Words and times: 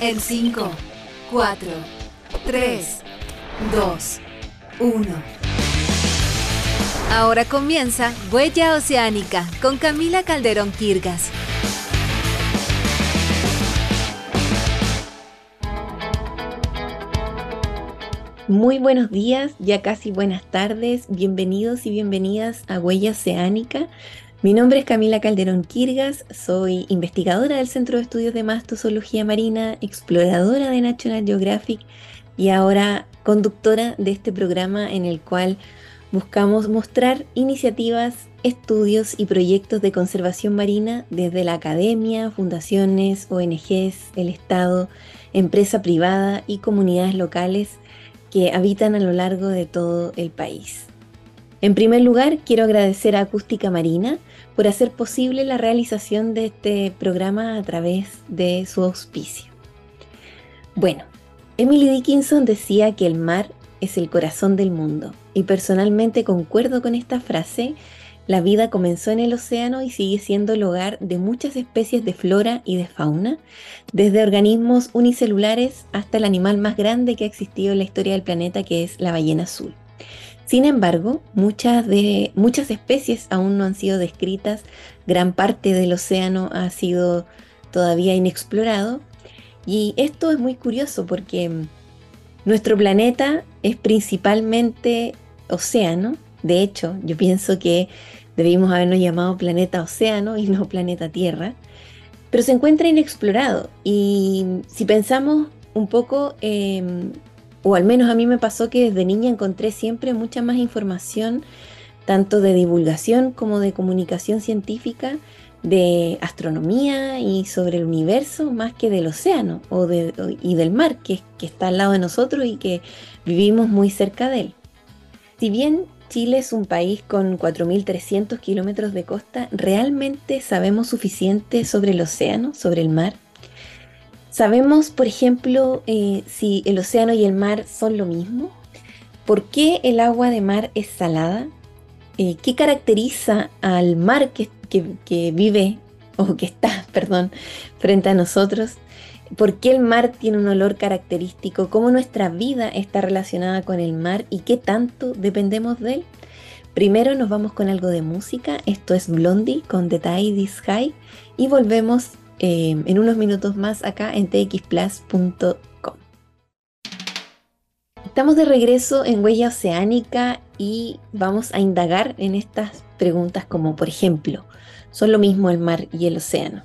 En 0.00 0.20
5, 0.20 0.70
4, 1.32 1.68
3, 2.46 3.00
2, 3.74 4.20
1. 4.78 5.06
Ahora 7.10 7.44
comienza 7.44 8.12
Huella 8.30 8.76
Oceánica 8.76 9.44
con 9.60 9.76
Camila 9.76 10.22
Calderón 10.22 10.70
Quirgas. 10.70 11.32
Muy 18.46 18.78
buenos 18.78 19.10
días, 19.10 19.50
ya 19.58 19.82
casi 19.82 20.12
buenas 20.12 20.44
tardes, 20.44 21.06
bienvenidos 21.08 21.86
y 21.86 21.90
bienvenidas 21.90 22.62
a 22.68 22.78
Huella 22.78 23.10
Oceánica. 23.10 23.88
Mi 24.40 24.54
nombre 24.54 24.78
es 24.78 24.84
Camila 24.84 25.20
Calderón 25.20 25.64
Quirgas, 25.64 26.24
soy 26.30 26.86
investigadora 26.88 27.56
del 27.56 27.66
Centro 27.66 27.96
de 27.96 28.04
Estudios 28.04 28.32
de 28.32 28.44
Mastozoología 28.44 29.24
Marina, 29.24 29.76
exploradora 29.80 30.70
de 30.70 30.80
National 30.80 31.24
Geographic 31.26 31.80
y 32.36 32.50
ahora 32.50 33.08
conductora 33.24 33.96
de 33.98 34.12
este 34.12 34.32
programa 34.32 34.92
en 34.92 35.06
el 35.06 35.20
cual 35.20 35.58
buscamos 36.12 36.68
mostrar 36.68 37.26
iniciativas, 37.34 38.28
estudios 38.44 39.18
y 39.18 39.26
proyectos 39.26 39.82
de 39.82 39.90
conservación 39.90 40.54
marina 40.54 41.04
desde 41.10 41.42
la 41.42 41.54
academia, 41.54 42.30
fundaciones, 42.30 43.26
ONGs, 43.30 44.12
el 44.14 44.28
Estado, 44.28 44.88
empresa 45.32 45.82
privada 45.82 46.44
y 46.46 46.58
comunidades 46.58 47.16
locales 47.16 47.70
que 48.30 48.52
habitan 48.52 48.94
a 48.94 49.00
lo 49.00 49.12
largo 49.12 49.48
de 49.48 49.66
todo 49.66 50.12
el 50.14 50.30
país. 50.30 50.86
En 51.60 51.74
primer 51.74 52.02
lugar, 52.02 52.38
quiero 52.44 52.62
agradecer 52.62 53.16
a 53.16 53.20
Acústica 53.20 53.68
Marina 53.68 54.18
por 54.58 54.66
hacer 54.66 54.90
posible 54.90 55.44
la 55.44 55.56
realización 55.56 56.34
de 56.34 56.46
este 56.46 56.92
programa 56.98 57.58
a 57.58 57.62
través 57.62 58.08
de 58.26 58.66
su 58.66 58.82
auspicio. 58.82 59.52
Bueno, 60.74 61.04
Emily 61.58 61.88
Dickinson 61.88 62.44
decía 62.44 62.96
que 62.96 63.06
el 63.06 63.14
mar 63.14 63.52
es 63.80 63.96
el 63.96 64.10
corazón 64.10 64.56
del 64.56 64.72
mundo 64.72 65.14
y 65.32 65.44
personalmente 65.44 66.24
concuerdo 66.24 66.82
con 66.82 66.96
esta 66.96 67.20
frase. 67.20 67.76
La 68.26 68.40
vida 68.40 68.68
comenzó 68.68 69.12
en 69.12 69.20
el 69.20 69.32
océano 69.32 69.80
y 69.80 69.90
sigue 69.90 70.18
siendo 70.18 70.54
el 70.54 70.64
hogar 70.64 70.98
de 70.98 71.18
muchas 71.18 71.54
especies 71.54 72.04
de 72.04 72.12
flora 72.12 72.62
y 72.64 72.78
de 72.78 72.88
fauna, 72.88 73.38
desde 73.92 74.24
organismos 74.24 74.90
unicelulares 74.92 75.86
hasta 75.92 76.16
el 76.16 76.24
animal 76.24 76.58
más 76.58 76.76
grande 76.76 77.14
que 77.14 77.22
ha 77.22 77.28
existido 77.28 77.70
en 77.70 77.78
la 77.78 77.84
historia 77.84 78.14
del 78.14 78.22
planeta, 78.22 78.64
que 78.64 78.82
es 78.82 78.98
la 78.98 79.12
ballena 79.12 79.44
azul. 79.44 79.72
Sin 80.48 80.64
embargo, 80.64 81.20
muchas, 81.34 81.86
de, 81.86 82.32
muchas 82.34 82.70
especies 82.70 83.26
aún 83.28 83.58
no 83.58 83.64
han 83.64 83.74
sido 83.74 83.98
descritas, 83.98 84.62
gran 85.06 85.34
parte 85.34 85.74
del 85.74 85.92
océano 85.92 86.48
ha 86.54 86.70
sido 86.70 87.26
todavía 87.70 88.14
inexplorado. 88.14 89.00
Y 89.66 89.92
esto 89.98 90.30
es 90.30 90.38
muy 90.38 90.54
curioso 90.54 91.04
porque 91.04 91.50
nuestro 92.46 92.78
planeta 92.78 93.44
es 93.62 93.76
principalmente 93.76 95.12
océano, 95.50 96.16
de 96.42 96.62
hecho 96.62 96.96
yo 97.04 97.14
pienso 97.18 97.58
que 97.58 97.88
debimos 98.38 98.72
habernos 98.72 99.00
llamado 99.00 99.36
planeta 99.36 99.82
océano 99.82 100.38
y 100.38 100.46
no 100.46 100.66
planeta 100.66 101.10
Tierra, 101.10 101.52
pero 102.30 102.42
se 102.42 102.52
encuentra 102.52 102.88
inexplorado. 102.88 103.68
Y 103.84 104.46
si 104.66 104.86
pensamos 104.86 105.48
un 105.74 105.88
poco 105.88 106.36
em, 106.40 107.12
o 107.62 107.74
al 107.74 107.84
menos 107.84 108.10
a 108.10 108.14
mí 108.14 108.26
me 108.26 108.38
pasó 108.38 108.70
que 108.70 108.88
desde 108.88 109.04
niña 109.04 109.30
encontré 109.30 109.70
siempre 109.70 110.14
mucha 110.14 110.42
más 110.42 110.56
información, 110.56 111.42
tanto 112.04 112.40
de 112.40 112.54
divulgación 112.54 113.32
como 113.32 113.60
de 113.60 113.72
comunicación 113.72 114.40
científica, 114.40 115.16
de 115.62 116.18
astronomía 116.20 117.18
y 117.18 117.44
sobre 117.44 117.78
el 117.78 117.84
universo, 117.84 118.52
más 118.52 118.72
que 118.72 118.90
del 118.90 119.06
océano 119.06 119.60
o 119.70 119.88
y 119.90 120.54
del 120.54 120.70
mar, 120.70 120.98
que, 120.98 121.20
que 121.36 121.46
está 121.46 121.68
al 121.68 121.78
lado 121.78 121.92
de 121.92 121.98
nosotros 121.98 122.46
y 122.46 122.56
que 122.56 122.80
vivimos 123.26 123.68
muy 123.68 123.90
cerca 123.90 124.30
de 124.30 124.40
él. 124.40 124.54
Si 125.38 125.50
bien 125.50 125.86
Chile 126.08 126.38
es 126.38 126.52
un 126.52 126.64
país 126.64 127.02
con 127.06 127.38
4.300 127.38 128.38
kilómetros 128.40 128.94
de 128.94 129.04
costa, 129.04 129.48
¿realmente 129.50 130.40
sabemos 130.40 130.88
suficiente 130.88 131.64
sobre 131.64 131.90
el 131.90 132.00
océano, 132.00 132.54
sobre 132.54 132.80
el 132.80 132.88
mar? 132.88 133.14
¿Sabemos, 134.38 134.90
por 134.90 135.08
ejemplo, 135.08 135.82
eh, 135.88 136.22
si 136.28 136.62
el 136.64 136.78
océano 136.78 137.12
y 137.12 137.24
el 137.24 137.32
mar 137.32 137.64
son 137.66 137.96
lo 137.96 138.06
mismo? 138.06 138.52
¿Por 139.26 139.42
qué 139.42 139.80
el 139.82 139.98
agua 139.98 140.30
de 140.30 140.40
mar 140.40 140.70
es 140.76 140.86
salada? 140.86 141.48
Eh, 142.18 142.36
¿Qué 142.40 142.54
caracteriza 142.54 143.50
al 143.62 143.96
mar 143.96 144.30
que, 144.30 144.48
vive 145.32 145.78
o 146.14 146.36
que 146.36 146.46
está, 146.46 146.86
perdón, 146.92 147.32
frente 147.80 148.10
a 148.10 148.14
nosotros? 148.14 148.74
¿Por 149.36 149.54
qué 149.54 149.72
el 149.72 149.80
mar 149.80 150.12
tiene 150.16 150.38
un 150.38 150.46
olor 150.46 150.76
característico? 150.76 151.68
¿Cómo 151.68 151.90
nuestra 151.90 152.28
vida 152.28 152.68
está 152.68 153.00
relacionada 153.00 153.62
con 153.62 153.80
el 153.80 153.92
mar 153.92 154.24
y 154.30 154.42
qué 154.42 154.56
tanto 154.56 155.14
dependemos 155.14 155.80
de 155.80 155.94
él? 155.94 156.04
Primero 156.74 157.16
nos 157.16 157.28
vamos 157.28 157.54
con 157.54 157.68
algo 157.68 157.88
de 157.88 158.02
música. 158.02 158.58
Esto 158.66 158.94
es 158.94 159.08
Blondie 159.08 159.62
con 159.62 159.88
The 159.88 159.98
Tide 159.98 160.40
is 160.40 160.60
High 160.60 160.94
y 161.36 161.48
volvemos 161.48 162.12
Em, 162.40 162.84
en 162.86 163.00
unos 163.00 163.16
minutos 163.16 163.56
más 163.56 163.84
acá 163.84 164.14
en 164.14 164.28
txplus.com. 164.28 165.94
Estamos 168.04 168.36
de 168.36 168.44
regreso 168.44 169.04
en 169.04 169.24
Huella 169.24 169.48
Oceánica 169.48 170.40
y 170.56 171.00
vamos 171.12 171.52
a 171.52 171.58
indagar 171.58 172.14
en 172.16 172.36
estas 172.36 172.84
preguntas 172.96 173.44
como 173.44 173.74
por 173.74 173.88
ejemplo, 173.88 174.44
¿son 174.92 175.10
lo 175.10 175.18
mismo 175.18 175.50
el 175.50 175.58
mar 175.58 175.88
y 175.92 176.06
el 176.06 176.16
océano? 176.16 176.62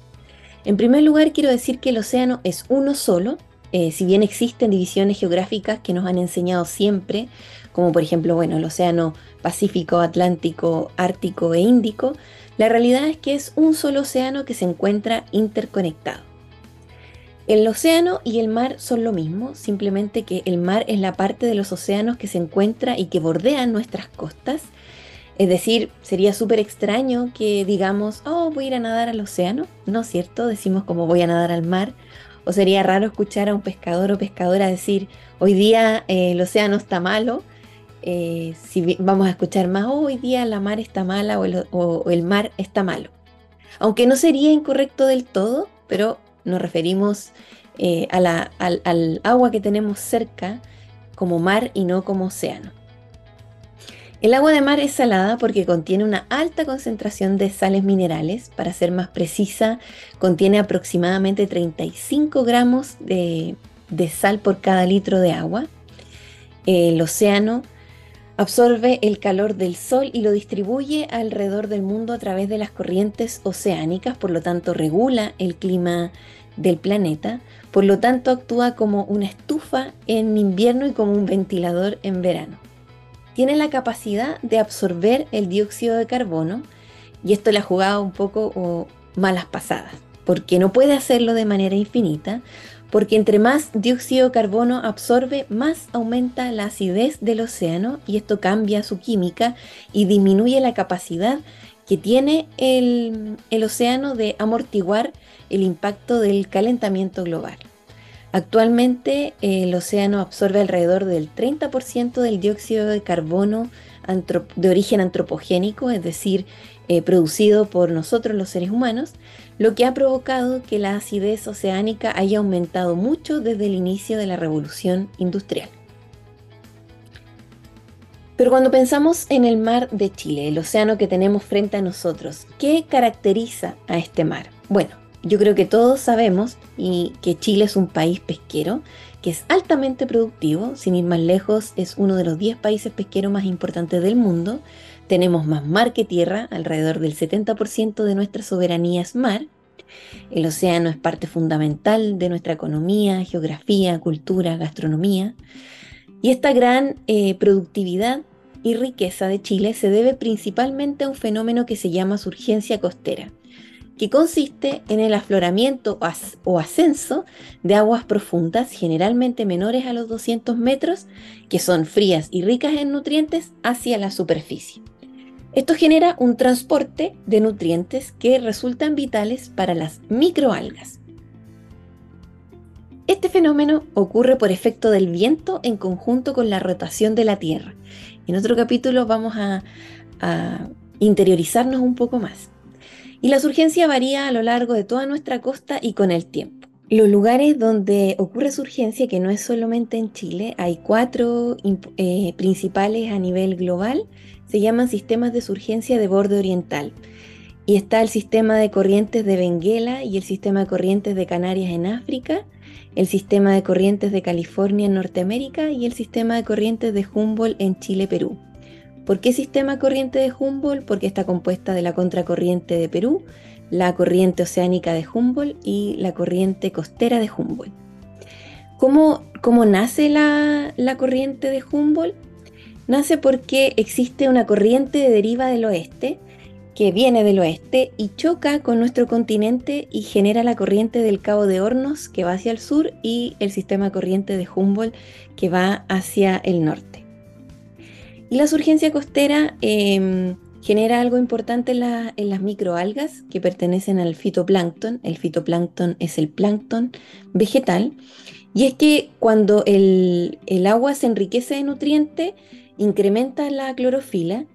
En 0.64 0.78
primer 0.78 1.02
lugar 1.02 1.34
quiero 1.34 1.50
decir 1.50 1.80
que 1.80 1.90
el 1.90 1.98
océano 1.98 2.40
es 2.44 2.66
uno 2.70 2.94
solo, 2.94 3.40
eh, 3.72 3.92
si 3.92 4.06
bien 4.06 4.22
existen 4.22 4.70
divisiones 4.70 5.20
geográficas 5.20 5.80
que 5.80 5.94
nos 5.94 6.06
han 6.06 6.20
enseñado 6.20 6.66
siempre, 6.66 7.30
como 7.72 7.92
por 7.92 8.04
ejemplo, 8.04 8.36
bueno, 8.36 8.58
el 8.58 8.66
océano 8.66 9.16
Pacífico, 9.42 10.00
Atlántico, 10.00 10.92
Ártico 10.98 11.56
e 11.56 11.60
Índico, 11.60 12.14
la 12.58 12.70
realidad 12.70 13.08
es 13.08 13.18
que 13.18 13.34
es 13.34 13.52
un 13.56 13.74
solo 13.74 14.02
océano 14.02 14.46
que 14.46 14.54
se 14.54 14.66
encuentra 14.66 15.26
interconectado. 15.32 16.22
El 17.46 17.68
océano 17.68 18.22
y 18.24 18.40
el 18.40 18.48
mar 18.48 18.76
son 18.80 19.04
lo 19.04 19.12
mismo, 19.12 19.54
simplemente 19.54 20.24
que 20.24 20.44
el 20.46 20.58
mar 20.58 20.86
es 20.88 21.00
la 21.00 21.14
parte 21.14 21.46
de 21.46 21.56
los 21.56 21.72
océanos 21.74 22.16
que 22.16 22.28
se 22.28 22.38
encuentra 22.38 22.98
y 22.98 23.08
que 23.08 23.20
bordean 23.20 23.74
nuestras 23.74 24.08
costas. 24.08 24.62
Es 25.38 25.50
decir, 25.50 25.90
sería 26.04 26.32
súper 26.32 26.60
extraño 26.60 27.32
que 27.34 27.66
digamos, 27.66 28.22
oh, 28.26 28.52
voy 28.52 28.66
a 28.66 28.68
ir 28.68 28.74
a 28.76 28.80
nadar 28.80 29.10
al 29.10 29.20
océano. 29.20 29.68
No 29.86 30.02
es 30.02 30.08
cierto, 30.08 30.48
decimos 30.48 30.84
como 30.84 31.08
voy 31.08 31.22
a 31.22 31.28
nadar 31.28 31.52
al 31.52 31.64
mar. 31.64 31.94
O 32.46 32.54
sería 32.54 32.84
raro 32.84 33.08
escuchar 33.08 33.50
a 33.50 33.56
un 33.56 33.62
pescador 33.62 34.12
o 34.12 34.18
pescadora 34.18 34.68
decir, 34.68 35.08
hoy 35.40 35.54
día 35.54 36.06
eh, 36.08 36.32
el 36.32 36.42
océano 36.42 36.78
está 36.78 37.00
malo 37.00 37.44
eh, 38.06 38.54
si 38.62 38.98
vamos 39.00 39.28
a 39.28 39.30
escuchar 39.30 39.70
más, 39.70 39.86
oh, 39.86 40.02
hoy 40.02 40.18
día 40.18 40.46
la 40.46 40.60
mar 40.60 40.80
está 40.80 41.06
mala 41.06 41.40
o 41.40 42.10
el, 42.10 42.24
mar 42.24 42.52
está 42.58 42.84
malo. 42.84 43.10
Aunque 43.80 44.08
no 44.08 44.18
sería 44.18 44.52
incorrecto 44.52 45.06
del 45.06 45.24
todo, 45.24 45.70
pero 45.88 46.20
nos 46.44 46.62
referimos 46.62 47.32
eh, 47.78 48.08
al, 48.12 49.22
agua 49.24 49.52
que 49.52 49.62
tenemos 49.62 50.00
cerca 50.00 50.62
como 51.16 51.40
mar 51.40 51.72
y 51.74 51.86
no 51.86 52.04
como 52.04 52.26
océano. 52.26 52.72
El 54.22 54.34
agua 54.34 54.52
de 54.52 54.62
mar 54.62 54.80
es 54.82 54.92
salada 54.92 55.38
porque 55.38 55.66
contiene 55.66 56.04
una 56.04 56.26
alta 56.30 56.66
concentración 56.66 57.38
de 57.38 57.50
sales 57.50 57.84
minerales. 57.84 58.52
Para 58.56 58.74
ser 58.74 58.92
más 58.92 59.08
precisa, 59.10 59.80
contiene 60.20 60.60
aproximadamente 60.60 61.48
35 61.48 62.44
gramos 62.44 62.98
de 63.00 63.56
sal 64.10 64.40
por 64.40 64.60
cada 64.60 64.86
litro 64.86 65.20
de 65.20 65.32
agua. 65.32 65.68
El 66.66 67.02
océano 67.02 67.64
Absorbe 68.36 68.98
el 69.04 69.20
calor 69.20 69.56
del 69.56 69.76
Sol 69.76 70.10
y 70.12 70.22
lo 70.22 70.32
distribuye 70.32 71.08
alrededor 71.12 71.68
del 71.68 71.84
mundo 71.84 72.14
a 72.14 72.18
través 72.18 72.50
de 72.50 72.58
las 72.58 72.72
corrientes 72.72 73.42
oceánicas, 73.44 74.18
por 74.18 74.32
lo 74.32 74.42
tanto 74.42 74.74
regula 74.74 75.34
el 75.38 75.54
clima 75.56 76.12
del 76.58 76.78
planeta, 76.78 77.42
por 77.70 77.84
lo 77.84 78.00
tanto 78.00 78.32
actúa 78.32 78.76
como 78.76 79.04
una 79.04 79.26
estufa 79.26 79.94
en 80.08 80.36
invierno 80.36 80.88
y 80.88 80.94
como 80.94 81.12
un 81.12 81.28
ventilador 81.28 82.00
en 82.02 82.24
verano. 82.24 82.58
Tiene 83.36 83.56
la 83.56 83.70
capacidad 83.70 84.42
de 84.42 84.58
absorber 84.58 85.28
el 85.32 85.48
dióxido 85.48 85.96
de 85.96 86.08
carbono 86.08 86.64
y 87.24 87.34
esto 87.34 87.52
le 87.52 87.60
ha 87.60 87.64
jugado 87.64 88.02
un 88.02 88.12
poco 88.12 88.88
malas 89.16 89.46
pasadas, 89.46 89.94
porque 90.26 90.58
no 90.58 90.74
puede 90.74 90.94
hacerlo 90.94 91.36
de 91.36 91.46
manera 91.46 91.76
infinita, 91.76 92.42
porque 92.94 93.16
entre 93.16 93.40
más 93.40 93.72
dióxido 93.74 94.28
de 94.28 94.32
carbono 94.32 94.78
absorbe, 94.78 95.48
más 95.50 95.88
aumenta 95.94 96.52
la 96.52 96.66
acidez 96.66 97.18
del 97.22 97.42
océano 97.42 98.00
y 98.06 98.18
esto 98.18 98.40
cambia 98.40 98.84
su 98.84 99.00
química 99.00 99.56
y 99.94 100.06
disminuye 100.06 100.62
la 100.62 100.76
capacidad 100.76 101.40
que 101.88 101.98
tiene 101.98 102.48
el, 102.58 103.40
océano 103.64 104.14
de 104.14 104.36
amortiguar 104.38 105.12
el 105.50 105.64
impacto 105.64 106.20
del 106.20 106.48
calentamiento 106.50 107.24
global. 107.24 107.58
Actualmente 108.32 109.34
el 109.42 109.74
océano 109.74 110.20
absorbe 110.20 110.62
alrededor 110.62 111.06
del 111.06 111.34
30% 111.34 112.22
del 112.22 112.40
dióxido 112.40 112.86
de 112.86 113.02
carbono 113.02 113.72
de 114.56 114.70
origen 114.70 115.02
antropogénico, 115.02 115.90
es 115.90 116.04
decir, 116.04 116.46
eh, 116.90 117.02
producido 117.02 117.66
por 117.66 117.90
nosotros 117.90 118.36
los 118.36 118.50
seres 118.50 118.70
humanos, 118.70 119.14
lo 119.58 119.76
que 119.76 119.86
ha 119.86 119.94
provocado 119.94 120.62
que 120.64 120.80
la 120.80 120.96
acidez 120.96 121.48
oceánica 121.48 122.12
haya 122.16 122.40
aumentado 122.40 122.96
mucho 122.96 123.40
desde 123.40 123.68
el 123.68 123.74
inicio 123.74 124.18
de 124.18 124.28
la 124.28 124.36
revolución 124.36 125.10
industrial. 125.18 125.70
Pero 128.36 128.50
cuando 128.50 128.72
pensamos 128.72 129.28
en 129.30 129.46
el 129.46 129.58
mar 129.58 129.90
de 129.92 130.12
Chile, 130.12 130.48
el 130.48 130.58
océano 130.58 130.98
que 130.98 131.08
tenemos 131.08 131.44
frente 131.44 131.78
a 131.78 131.82
nosotros, 131.82 132.48
¿qué 132.58 132.86
caracteriza 132.90 133.76
a 133.88 133.98
este 133.98 134.26
mar? 134.26 134.50
Bueno, 134.70 134.96
yo 135.22 135.38
creo 135.38 135.56
que 135.56 135.66
todos 135.66 136.02
sabemos 136.02 136.58
y 136.76 137.14
que 137.22 137.38
Chile 137.38 137.66
es 137.66 137.76
un 137.76 137.88
país 137.88 138.20
pesquero, 138.20 138.82
que 139.22 139.30
es 139.30 139.46
altamente 139.48 140.06
productivo, 140.06 140.76
sin 140.76 140.96
ir 140.96 141.06
más 141.06 141.20
lejos, 141.20 141.72
es 141.78 141.94
uno 141.98 142.18
de 142.18 142.26
los 142.26 142.38
10 142.38 142.58
países 142.58 142.92
pesqueros 142.92 143.32
más 143.32 143.46
importantes 143.46 144.04
del 144.04 144.18
mundo. 144.18 144.60
Tenemos 145.14 145.46
más 145.46 145.64
mar 145.64 145.94
que 145.94 146.06
tierra, 146.06 146.48
alrededor 146.50 146.98
del 146.98 147.16
70% 147.16 148.04
de 148.04 148.16
nuestra 148.16 148.42
soberanía 148.42 149.00
es 149.00 149.14
mar. 149.14 149.46
El 150.32 150.44
océano 150.44 150.90
es 150.90 150.98
parte 150.98 151.28
fundamental 151.28 152.18
de 152.18 152.30
nuestra 152.30 152.54
economía, 152.54 153.24
geografía, 153.24 154.00
cultura, 154.00 154.58
gastronomía. 154.58 155.36
Y 156.24 156.32
esta 156.32 156.52
gran 156.52 156.96
eh, 157.06 157.36
productividad 157.36 158.22
y 158.64 158.74
riqueza 158.74 159.28
de 159.28 159.40
Chile 159.40 159.76
se 159.76 159.92
debe 159.92 160.16
principalmente 160.16 161.04
a 161.04 161.10
un 161.10 161.16
fenómeno 161.16 161.68
que 161.68 161.76
se 161.76 161.92
llama 161.92 162.18
surgencia 162.18 162.80
costera 162.80 163.32
que 163.98 164.10
consiste 164.10 164.82
en 164.90 165.00
el 165.00 165.14
afloramiento 165.14 166.00
o 166.44 166.60
ascenso 166.60 167.26
de 167.62 167.76
aguas 167.76 168.04
profundas, 168.04 168.72
generalmente 168.72 169.46
menores 169.46 169.86
a 169.86 169.94
los 169.94 170.10
200 170.10 170.58
metros, 170.58 171.06
que 171.48 171.60
son 171.60 171.86
frías 171.86 172.28
y 172.32 172.42
ricas 172.42 172.74
en 172.74 172.92
nutrientes, 172.92 173.52
hacia 173.62 174.00
la 174.00 174.10
superficie. 174.10 174.83
Esto 175.56 175.76
genera 175.76 176.16
un 176.18 176.36
transporte 176.36 177.16
de 177.28 177.40
nutrientes 177.40 178.12
que 178.14 178.40
resultan 178.40 178.96
vitales 178.96 179.50
para 179.50 179.76
las 179.76 180.02
microalgas. 180.10 181.00
Este 183.06 183.30
fenómeno 183.30 183.84
ocurre 183.94 184.38
por 184.38 184.52
efecto 184.52 184.90
del 184.90 185.08
viento 185.08 185.60
en 185.62 185.78
conjunto 185.78 186.34
con 186.34 186.50
la 186.50 186.60
rotación 186.60 187.14
de 187.16 187.26
la 187.26 187.38
Tierra. 187.38 187.76
En 188.28 188.36
otro 188.36 188.56
capítulo 188.56 189.06
vamos 189.06 189.36
a, 189.36 189.64
interiorizarnos 191.00 191.82
un 191.82 191.96
poco 191.96 192.18
más 192.18 192.50
y 193.20 193.28
la 193.28 193.42
surgencia 193.42 193.88
varía 193.88 194.26
a 194.26 194.32
lo 194.32 194.42
largo 194.42 194.74
de 194.74 194.86
toda 194.86 195.06
nuestra 195.06 195.42
costa 195.42 195.80
y 195.82 195.94
con 195.94 196.12
el 196.12 196.26
tiempo. 196.26 196.70
Los 196.90 197.10
lugares 197.10 197.60
donde 197.60 198.16
ocurre 198.20 198.52
surgencia, 198.52 199.10
que 199.10 199.20
no 199.20 199.30
es 199.30 199.42
solamente 199.42 199.98
en 199.98 200.14
Chile, 200.14 200.54
hay 200.58 200.78
cuatro 200.78 201.58
eh, 201.98 202.34
principales 202.38 203.12
a 203.12 203.20
nivel 203.20 203.58
global, 203.58 204.06
se 204.54 204.60
llaman 204.60 204.88
sistemas 204.88 205.34
de 205.34 205.42
surgencia 205.42 205.98
de 205.98 206.08
borde 206.08 206.38
oriental. 206.38 206.92
Y 207.66 207.76
está 207.76 208.04
el 208.04 208.08
sistema 208.08 208.56
de 208.56 208.70
corrientes 208.70 209.26
de 209.26 209.36
Benguela 209.36 210.04
y 210.04 210.16
el 210.16 210.22
sistema 210.22 210.60
de 210.60 210.68
corrientes 210.68 211.16
de 211.16 211.26
Canarias 211.26 211.72
en 211.72 211.88
África, 211.88 212.46
el 212.96 213.08
sistema 213.08 213.52
de 213.56 213.64
corrientes 213.64 214.12
de 214.12 214.22
California 214.22 214.86
en 214.86 214.94
Norteamérica 214.94 215.72
y 215.72 215.88
el 215.88 215.94
sistema 215.94 216.36
de 216.36 216.44
corrientes 216.44 216.94
de 216.94 217.04
Humboldt 217.12 217.60
en 217.60 217.80
Chile-Perú. 217.80 218.38
¿Por 219.08 219.22
qué 219.22 219.34
sistema 219.34 219.80
corriente 219.80 220.20
de 220.20 220.32
Humboldt? 220.32 220.86
Porque 220.86 221.08
está 221.08 221.26
compuesta 221.26 221.74
de 221.74 221.82
la 221.82 221.96
contracorriente 221.96 222.78
de 222.78 222.90
Perú, 222.90 223.24
la 223.72 223.96
corriente 223.96 224.44
oceánica 224.44 224.94
de 224.94 225.04
Humboldt 225.12 225.58
y 225.64 225.96
la 225.98 226.14
corriente 226.14 226.72
costera 226.72 227.18
de 227.18 227.32
Humboldt. 227.36 227.74
¿Cómo, 228.78 229.24
cómo 229.42 229.66
nace 229.66 230.10
la, 230.10 230.76
la 230.78 230.96
corriente 230.98 231.50
de 231.50 231.64
Humboldt? 231.72 232.23
Nace 232.88 233.18
porque 233.18 233.74
existe 233.78 234.30
una 234.30 234.46
corriente 234.46 234.98
de 234.98 235.10
deriva 235.10 235.48
del 235.48 235.66
oeste 235.66 236.20
que 236.76 236.92
viene 236.92 237.24
del 237.24 237.40
oeste 237.40 237.92
y 237.98 238.10
choca 238.16 238.62
con 238.62 238.80
nuestro 238.80 239.08
continente 239.08 239.88
y 239.92 240.02
genera 240.02 240.44
la 240.44 240.56
corriente 240.56 241.00
del 241.00 241.22
Cabo 241.22 241.46
de 241.46 241.62
Hornos 241.62 242.10
que 242.10 242.24
va 242.24 242.34
hacia 242.34 242.52
el 242.52 242.60
sur 242.60 242.94
y 243.04 243.36
el 243.40 243.52
sistema 243.52 243.92
corriente 243.92 244.38
de 244.38 244.48
Humboldt 244.54 244.96
que 245.36 245.50
va 245.50 245.86
hacia 245.88 246.38
el 246.38 246.66
norte. 246.66 247.04
Y 248.30 248.38
la 248.38 248.48
surgencia 248.48 248.92
costera 248.92 249.56
em, 249.62 250.36
genera 250.64 251.02
algo 251.02 251.20
importante 251.20 251.74
en, 251.74 252.30
las 252.30 252.42
microalgas 252.42 253.24
que 253.30 253.40
pertenecen 253.40 254.00
al 254.00 254.16
fitoplancton. 254.16 255.02
El 255.04 255.18
fitoplancton 255.18 255.98
es 256.00 256.18
el 256.18 256.30
plancton 256.30 256.94
vegetal. 257.34 257.94
Y 258.56 258.66
es 258.66 258.74
que 258.74 259.10
cuando 259.20 259.64
el, 259.68 260.40
agua 260.66 260.96
se 260.96 261.08
enriquece 261.08 261.56
de 261.56 261.64
nutrientes, 261.64 262.34
incrementa 262.78 263.50
la 263.50 263.74
clorofila 263.76 264.46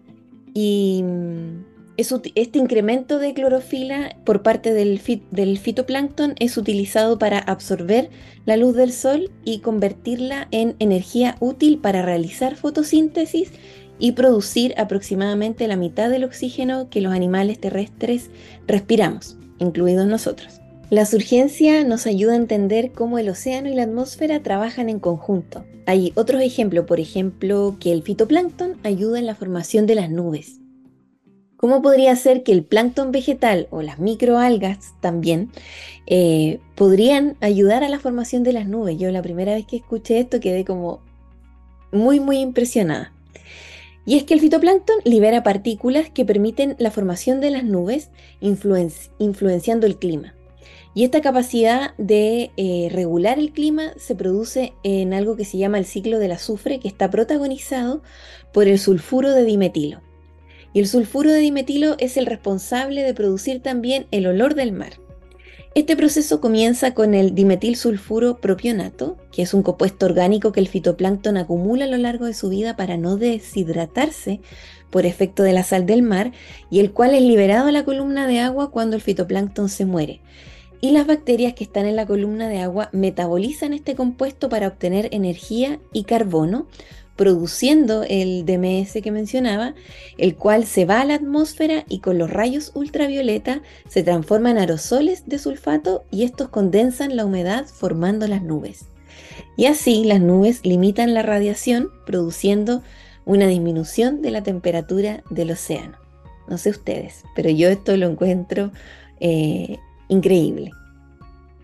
y 0.55 1.03
mm, 1.05 1.65
este 1.97 2.59
incremento 2.59 3.19
de 3.19 3.35
clorofila 3.35 4.17
por 4.25 4.43
parte 4.43 4.73
del, 4.73 5.00
del, 5.32 5.59
fitoplancton 5.59 6.35
es 6.38 6.56
utilizado 6.56 7.19
para 7.19 7.38
absorber 7.38 8.11
la 8.47 8.56
luz 8.56 8.76
del 8.76 8.93
sol 8.93 9.31
y 9.44 9.59
convertirla 9.59 10.47
en 10.53 10.76
energía 10.79 11.37
útil 11.41 11.79
para 11.79 12.03
realizar 12.03 12.55
fotosíntesis 12.55 13.50
y 13.99 14.12
producir 14.12 14.75
aproximadamente 14.79 15.67
la 15.67 15.76
mitad 15.76 16.09
del 16.09 16.23
oxígeno 16.23 16.88
que 16.88 17.00
los 17.00 17.12
animales 17.12 17.61
terrestres 17.61 18.31
respiramos, 18.69 19.37
incluidos 19.59 20.06
nosotros. 20.06 20.57
La 20.90 21.05
surgencia 21.05 21.85
nos 21.85 22.06
ayuda 22.06 22.32
a 22.32 22.37
entender 22.37 22.93
cómo 22.93 23.19
el 23.19 23.29
océano 23.29 23.69
y 23.69 23.75
la 23.75 23.82
atmósfera 23.82 24.43
trabajan 24.43 24.88
en 24.88 25.00
conjunto. 25.00 25.67
Hay 25.85 26.12
otros 26.14 26.40
ejemplos, 26.40 26.87
por 26.87 26.99
ejemplo, 26.99 27.76
que 27.79 27.93
el 27.93 28.02
fitoplancton 28.02 28.79
ayuda 28.85 29.19
en 29.19 29.26
la 29.26 29.35
formación 29.35 29.87
de 29.87 29.96
las 29.96 30.08
nubes. 30.08 30.61
¿Cómo 31.58 31.82
podría 31.82 32.17
ser 32.17 32.43
que 32.43 32.52
el 32.52 32.64
plancton 32.64 33.12
vegetal 33.12 33.69
o 33.70 33.82
las 33.82 33.99
microalgas 33.99 34.94
también 35.02 35.50
eh, 36.06 36.58
podrían 36.75 37.37
ayudar 37.43 37.84
a 37.84 37.91
la 37.91 37.99
formación 37.99 38.43
de 38.43 38.55
las 38.55 38.67
nubes? 38.67 38.99
Yo 38.99 39.11
la 39.11 39.20
primera 39.20 39.52
vez 39.52 39.67
que 39.67 39.76
escuché 39.76 40.20
esto 40.20 40.41
quedé 40.41 40.64
como 40.64 41.02
muy, 41.93 42.19
muy 42.19 42.38
impresionada. 42.38 43.12
Y 44.06 44.17
es 44.17 44.25
que 44.25 44.32
el 44.32 44.41
fitoplancton 44.41 44.96
libera 45.05 45.43
partículas 45.43 46.08
que 46.08 46.25
permiten 46.25 46.76
la 46.79 46.91
formación 46.91 47.43
de 47.43 47.50
las 47.50 47.64
nubes, 47.64 48.08
influenciando 48.41 49.87
el 49.87 49.99
clima. 49.99 50.34
Y 50.94 51.05
esta 51.05 51.20
capacidad 51.20 51.94
de 51.96 52.50
eh, 52.56 52.88
regular 52.90 53.38
el 53.38 53.52
clima 53.52 53.93
se 53.96 54.14
produce 54.14 54.73
en 54.82 55.14
algo 55.14 55.37
que 55.37 55.44
se 55.44 55.58
llama 55.58 55.79
el 55.79 55.85
ciclo 55.85 56.19
del 56.19 56.32
azufre, 56.32 56.81
que 56.81 56.88
está 56.88 57.11
protagonizado 57.11 58.02
por 58.52 58.67
el 58.67 58.79
sulfuro 58.79 59.32
de 59.32 59.44
dimetilo. 59.44 60.00
Y 60.73 60.81
el 60.81 60.88
sulfuro 60.88 61.32
de 61.32 61.40
dimetilo 61.40 61.94
es 61.99 62.17
el 62.17 62.26
responsable 62.26 63.02
de 63.02 63.14
producir 63.14 63.62
también 63.62 64.06
el 64.11 64.26
olor 64.26 64.55
del 64.55 64.73
mar. 64.73 64.94
Este 65.75 65.96
proceso 65.96 66.40
comienza 66.40 66.93
con 66.94 67.14
el 67.14 67.34
dimetilsulfuro 67.34 68.38
propionato, 68.41 69.17
que 69.31 69.43
es 69.43 69.55
un 69.55 69.62
compuesto 69.62 70.06
orgánico 70.06 70.51
que 70.51 70.60
el 70.60 70.67
fitoplancton 70.67 71.36
acumula 71.36 71.84
a 71.84 71.89
lo 71.89 71.98
largo 71.98 72.24
de 72.24 72.34
su 72.34 72.48
vida 72.48 72.74
para 72.74 72.96
no 72.96 73.17
deshidratarse 73.17 74.41
por 74.91 75.06
efecto 75.06 75.43
de 75.43 75.53
la 75.53 75.63
sal 75.63 75.86
del 75.86 76.03
mar 76.03 76.32
y 76.70 76.81
el 76.81 76.93
cual 76.93 77.15
es 77.15 77.22
liberado 77.22 77.69
a 77.69 77.72
la 77.72 77.84
columna 77.84 78.27
de 78.27 78.41
agua 78.41 78.70
cuando 78.70 78.96
el 78.96 79.03
fitoplancton 79.03 79.69
se 79.69 79.84
muere. 79.84 80.20
Y 80.81 80.93
las 80.93 81.06
bacterias 81.06 81.55
que 81.55 81.65
están 81.65 81.87
en 81.87 81.97
la 81.97 82.06
columna 82.06 82.49
de 82.49 82.61
agua 82.61 82.89
metabolizan 82.93 83.73
este 83.73 83.94
compuesto 83.94 84.49
para 84.49 84.69
obtener 84.69 85.08
energía 85.13 85.81
y 85.93 86.05
carbono, 86.05 86.69
produciendo 87.17 88.05
el 88.08 88.47
DMS 88.47 89.03
que 89.03 89.11
mencionaba, 89.11 89.75
el 90.19 90.37
cual 90.37 90.65
se 90.67 90.85
va 90.85 91.01
a 91.01 91.05
la 91.05 91.15
atmósfera 91.15 91.85
y 91.89 91.99
con 91.99 92.17
los 92.17 92.31
rayos 92.31 92.70
ultravioleta 92.77 93.61
se 93.89 94.05
transforma 94.05 94.53
en 94.53 94.58
aerosoles 94.58 95.25
de 95.27 95.41
sulfato 95.41 96.05
y 96.13 96.23
estos 96.23 96.49
condensan 96.49 97.17
la 97.17 97.25
humedad 97.25 97.67
formando 97.67 98.29
las 98.29 98.43
nubes. 98.43 98.87
Y 99.56 99.67
así 99.67 100.05
las 100.05 100.20
nubes 100.20 100.65
limitan 100.65 101.13
la 101.13 101.23
radiación 101.23 101.91
produciendo 102.06 102.82
una 103.25 103.49
disminución 103.49 104.23
de 104.23 104.31
la 104.31 104.44
temperatura 104.44 105.25
del 105.29 105.51
océano. 105.51 105.99
No 106.47 106.56
sé 106.56 106.70
ustedes, 106.70 107.25
pero 107.35 107.51
yo 107.51 107.69
esto 107.69 107.97
lo 107.97 108.06
encuentro 108.06 108.70
eh, 109.19 109.79
increíble. 110.08 110.72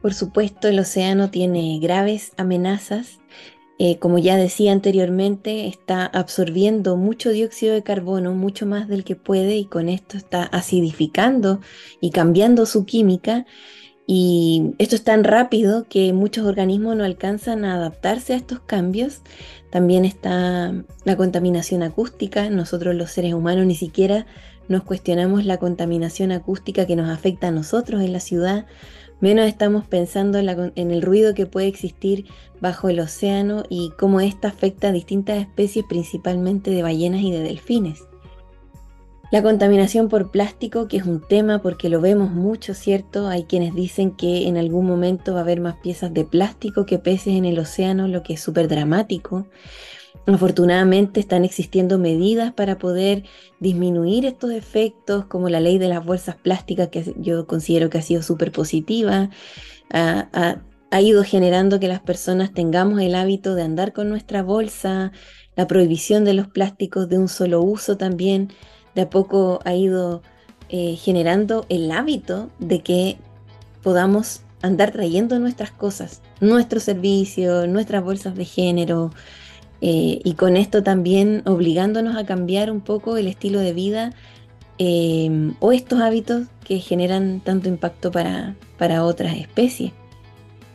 Por 0.02 0.14
supuesto, 0.14 0.68
el 0.68 0.78
océano 0.78 1.30
tiene 1.30 1.78
graves 1.80 2.32
amenazas 2.36 3.20
eh, 3.78 3.98
como 3.98 4.18
ya 4.18 4.36
decía 4.36 4.72
anteriormente, 4.72 5.66
está 5.66 6.06
absorbiendo 6.06 6.96
mucho 6.96 7.30
dióxido 7.30 7.74
de 7.74 7.82
carbono, 7.82 8.32
mucho 8.32 8.66
más 8.66 8.86
del 8.88 9.02
que 9.02 9.16
puede, 9.16 9.56
y 9.56 9.64
con 9.64 9.88
esto 9.88 10.16
está 10.16 10.44
acidificando 10.44 11.60
y 12.00 12.10
cambiando 12.10 12.66
su 12.66 12.84
química. 12.86 13.46
Y 14.06 14.74
esto 14.78 14.96
es 14.96 15.02
tan 15.02 15.24
rápido 15.24 15.86
que 15.88 16.12
muchos 16.12 16.46
organismos 16.46 16.94
no 16.94 17.04
alcanzan 17.04 17.64
a 17.64 17.74
adaptarse 17.74 18.34
a 18.34 18.36
estos 18.36 18.60
cambios. 18.60 19.22
También 19.70 20.04
está 20.04 20.72
la 21.04 21.16
contaminación 21.16 21.82
acústica. 21.82 22.50
Nosotros 22.50 22.94
los 22.94 23.10
seres 23.10 23.34
humanos 23.34 23.66
ni 23.66 23.74
siquiera 23.74 24.26
nos 24.68 24.82
cuestionamos 24.82 25.44
la 25.44 25.58
contaminación 25.58 26.32
acústica 26.32 26.86
que 26.86 26.96
nos 26.96 27.10
afecta 27.10 27.48
a 27.48 27.52
nosotros 27.52 28.02
en 28.02 28.12
la 28.12 28.20
ciudad 28.20 28.66
menos 29.20 29.46
estamos 29.46 29.86
pensando 29.86 30.38
en, 30.38 30.90
el 30.90 31.02
ruido 31.02 31.32
que 31.32 31.46
puede 31.46 31.66
existir 31.66 32.26
bajo 32.60 32.90
el 32.90 33.00
océano 33.00 33.64
y 33.70 33.90
cómo 33.98 34.20
ésta 34.20 34.48
afecta 34.48 34.88
a 34.88 34.92
distintas 34.92 35.38
especies, 35.38 35.84
principalmente 35.88 36.70
de 36.70 36.82
ballenas 36.82 37.22
y 37.22 37.32
de 37.32 37.40
delfines. 37.40 38.04
La 39.30 39.42
contaminación 39.42 40.10
por 40.10 40.30
plástico, 40.30 40.86
que 40.86 40.98
es 40.98 41.04
un 41.04 41.20
tema 41.26 41.62
porque 41.62 41.88
lo 41.88 42.02
vemos 42.02 42.32
mucho, 42.32 42.74
¿cierto? 42.74 43.26
Hay 43.26 43.44
quienes 43.44 43.74
dicen 43.74 44.10
que 44.10 44.46
en 44.46 44.58
algún 44.58 44.86
momento 44.86 45.32
va 45.32 45.40
a 45.40 45.42
haber 45.42 45.60
más 45.60 45.76
piezas 45.76 46.12
de 46.12 46.24
plástico 46.24 46.84
que 46.84 46.98
peces 46.98 47.34
en 47.34 47.46
el 47.46 47.58
océano, 47.58 48.06
lo 48.06 48.22
que 48.22 48.34
es 48.34 48.40
súper 48.40 48.68
dramático. 48.68 49.46
Afortunadamente 50.26 51.20
están 51.20 51.44
existiendo 51.44 51.98
medidas 51.98 52.52
para 52.52 52.78
poder 52.78 53.24
disminuir 53.60 54.24
estos 54.24 54.52
efectos, 54.52 55.26
como 55.26 55.50
la 55.50 55.60
ley 55.60 55.76
de 55.76 55.88
las 55.88 56.04
bolsas 56.04 56.36
plásticas, 56.36 56.88
que 56.88 57.14
yo 57.18 57.46
considero 57.46 57.90
que 57.90 57.98
ha 57.98 58.02
sido 58.02 58.22
súper 58.22 58.50
positiva. 58.50 59.30
Ha, 59.90 60.60
ido 61.00 61.24
generando 61.24 61.80
que 61.80 61.88
las 61.88 62.00
personas 62.00 62.52
tengamos 62.52 63.00
el 63.00 63.16
hábito 63.16 63.56
de 63.56 63.62
andar 63.62 63.92
con 63.92 64.08
nuestra 64.08 64.44
bolsa, 64.44 65.10
la 65.56 65.66
prohibición 65.66 66.24
de 66.24 66.34
los 66.34 66.46
plásticos 66.46 67.08
de 67.08 67.18
un 67.18 67.28
solo 67.28 67.60
uso 67.62 67.96
también 67.96 68.52
de 68.94 69.02
a 69.02 69.10
poco 69.10 69.58
ha 69.64 69.74
ido 69.74 70.22
eh, 70.68 70.94
generando 70.96 71.66
el 71.68 71.90
hábito 71.90 72.48
de 72.60 72.80
que 72.80 73.18
podamos 73.82 74.42
andar 74.62 74.92
trayendo 74.92 75.38
nuestras 75.38 75.70
cosas, 75.72 76.22
nuestros 76.40 76.84
servicios, 76.84 77.68
nuestras 77.68 78.02
bolsas 78.02 78.34
de 78.34 78.44
género, 78.44 79.10
eh, 79.86 80.20
y 80.24 80.32
con 80.32 80.56
esto 80.56 80.82
también 80.82 81.42
obligándonos 81.44 82.16
a 82.16 82.24
cambiar 82.24 82.70
un 82.70 82.80
poco 82.80 83.18
el 83.18 83.26
estilo 83.26 83.58
de 83.58 83.74
vida 83.74 84.14
eh, 84.78 85.52
o 85.60 85.72
estos 85.72 86.00
hábitos 86.00 86.46
que 86.64 86.78
generan 86.78 87.40
tanto 87.40 87.68
impacto 87.68 88.10
para, 88.10 88.54
para 88.78 89.04
otras 89.04 89.36
especies 89.36 89.92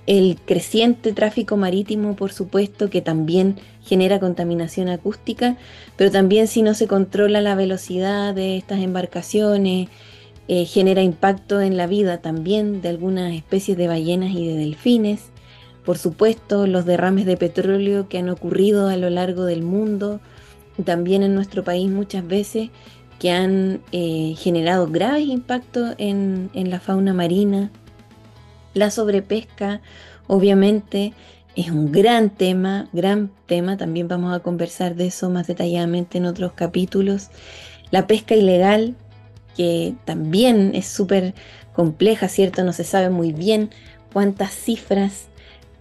el 0.10 0.38
creciente 0.44 1.14
tráfico 1.14 1.56
marítimo, 1.56 2.16
por 2.16 2.32
supuesto, 2.32 2.90
que 2.90 3.00
también 3.00 3.58
genera 3.84 4.20
contaminación 4.20 4.90
acústica, 4.90 5.56
pero 5.98 6.10
también 6.10 6.48
si 6.48 6.64
no 6.64 6.74
se 6.74 6.88
controla 6.88 7.42
la 7.42 7.54
velocidad 7.54 8.34
de 8.34 8.58
estas 8.58 8.80
embarcaciones, 8.80 9.88
eh, 10.48 10.66
genera 10.66 11.04
impacto 11.04 11.62
en 11.62 11.78
la 11.78 11.86
vida 11.86 12.22
también 12.22 12.82
de 12.82 12.90
algunas 12.90 13.36
especies 13.36 13.78
de 13.78 13.88
ballenas 13.88 14.32
y 14.32 14.48
de 14.48 14.56
delfines. 14.56 15.30
Por 15.86 15.98
supuesto, 15.98 16.68
los 16.68 16.86
derrames 16.86 17.26
de 17.26 17.38
petróleo 17.38 18.08
que 18.10 18.20
han 18.20 18.30
ocurrido 18.30 18.88
a 18.90 18.98
lo 18.98 19.10
largo 19.10 19.46
del 19.46 19.64
mundo, 19.64 20.20
también 20.86 21.24
en 21.24 21.36
nuestro 21.36 21.64
país 21.64 21.90
muchas 21.90 22.28
veces, 22.28 22.70
que 23.20 23.32
han 23.32 23.82
eh, 23.92 24.36
generado 24.38 24.88
graves 24.88 25.28
impactos 25.28 25.96
en 25.98 26.50
la 26.54 26.80
fauna 26.80 27.14
marina, 27.14 27.72
la 28.74 28.92
sobrepesca, 28.92 29.82
obviamente, 30.28 31.14
es 31.56 31.72
un 31.72 31.92
gran 31.92 32.30
tema, 32.30 32.88
gran 32.94 33.32
tema, 33.48 33.78
también 33.78 34.08
vamos 34.08 34.34
a 34.34 34.40
conversar 34.40 34.96
de 34.96 35.08
eso 35.08 35.30
más 35.30 35.48
detalladamente 35.48 36.18
en 36.18 36.26
otros 36.26 36.54
capítulos. 36.54 37.30
La 37.92 38.08
pesca 38.08 38.36
ilegal, 38.36 38.96
que 39.58 39.96
también 40.06 40.72
es 40.76 40.88
súper 40.88 41.34
compleja, 41.74 42.30
¿cierto? 42.30 42.64
No 42.64 42.74
se 42.74 42.84
sabe 42.84 43.10
muy 43.10 43.34
bien 43.34 43.72
cuántas 44.14 44.52
cifras 44.54 45.28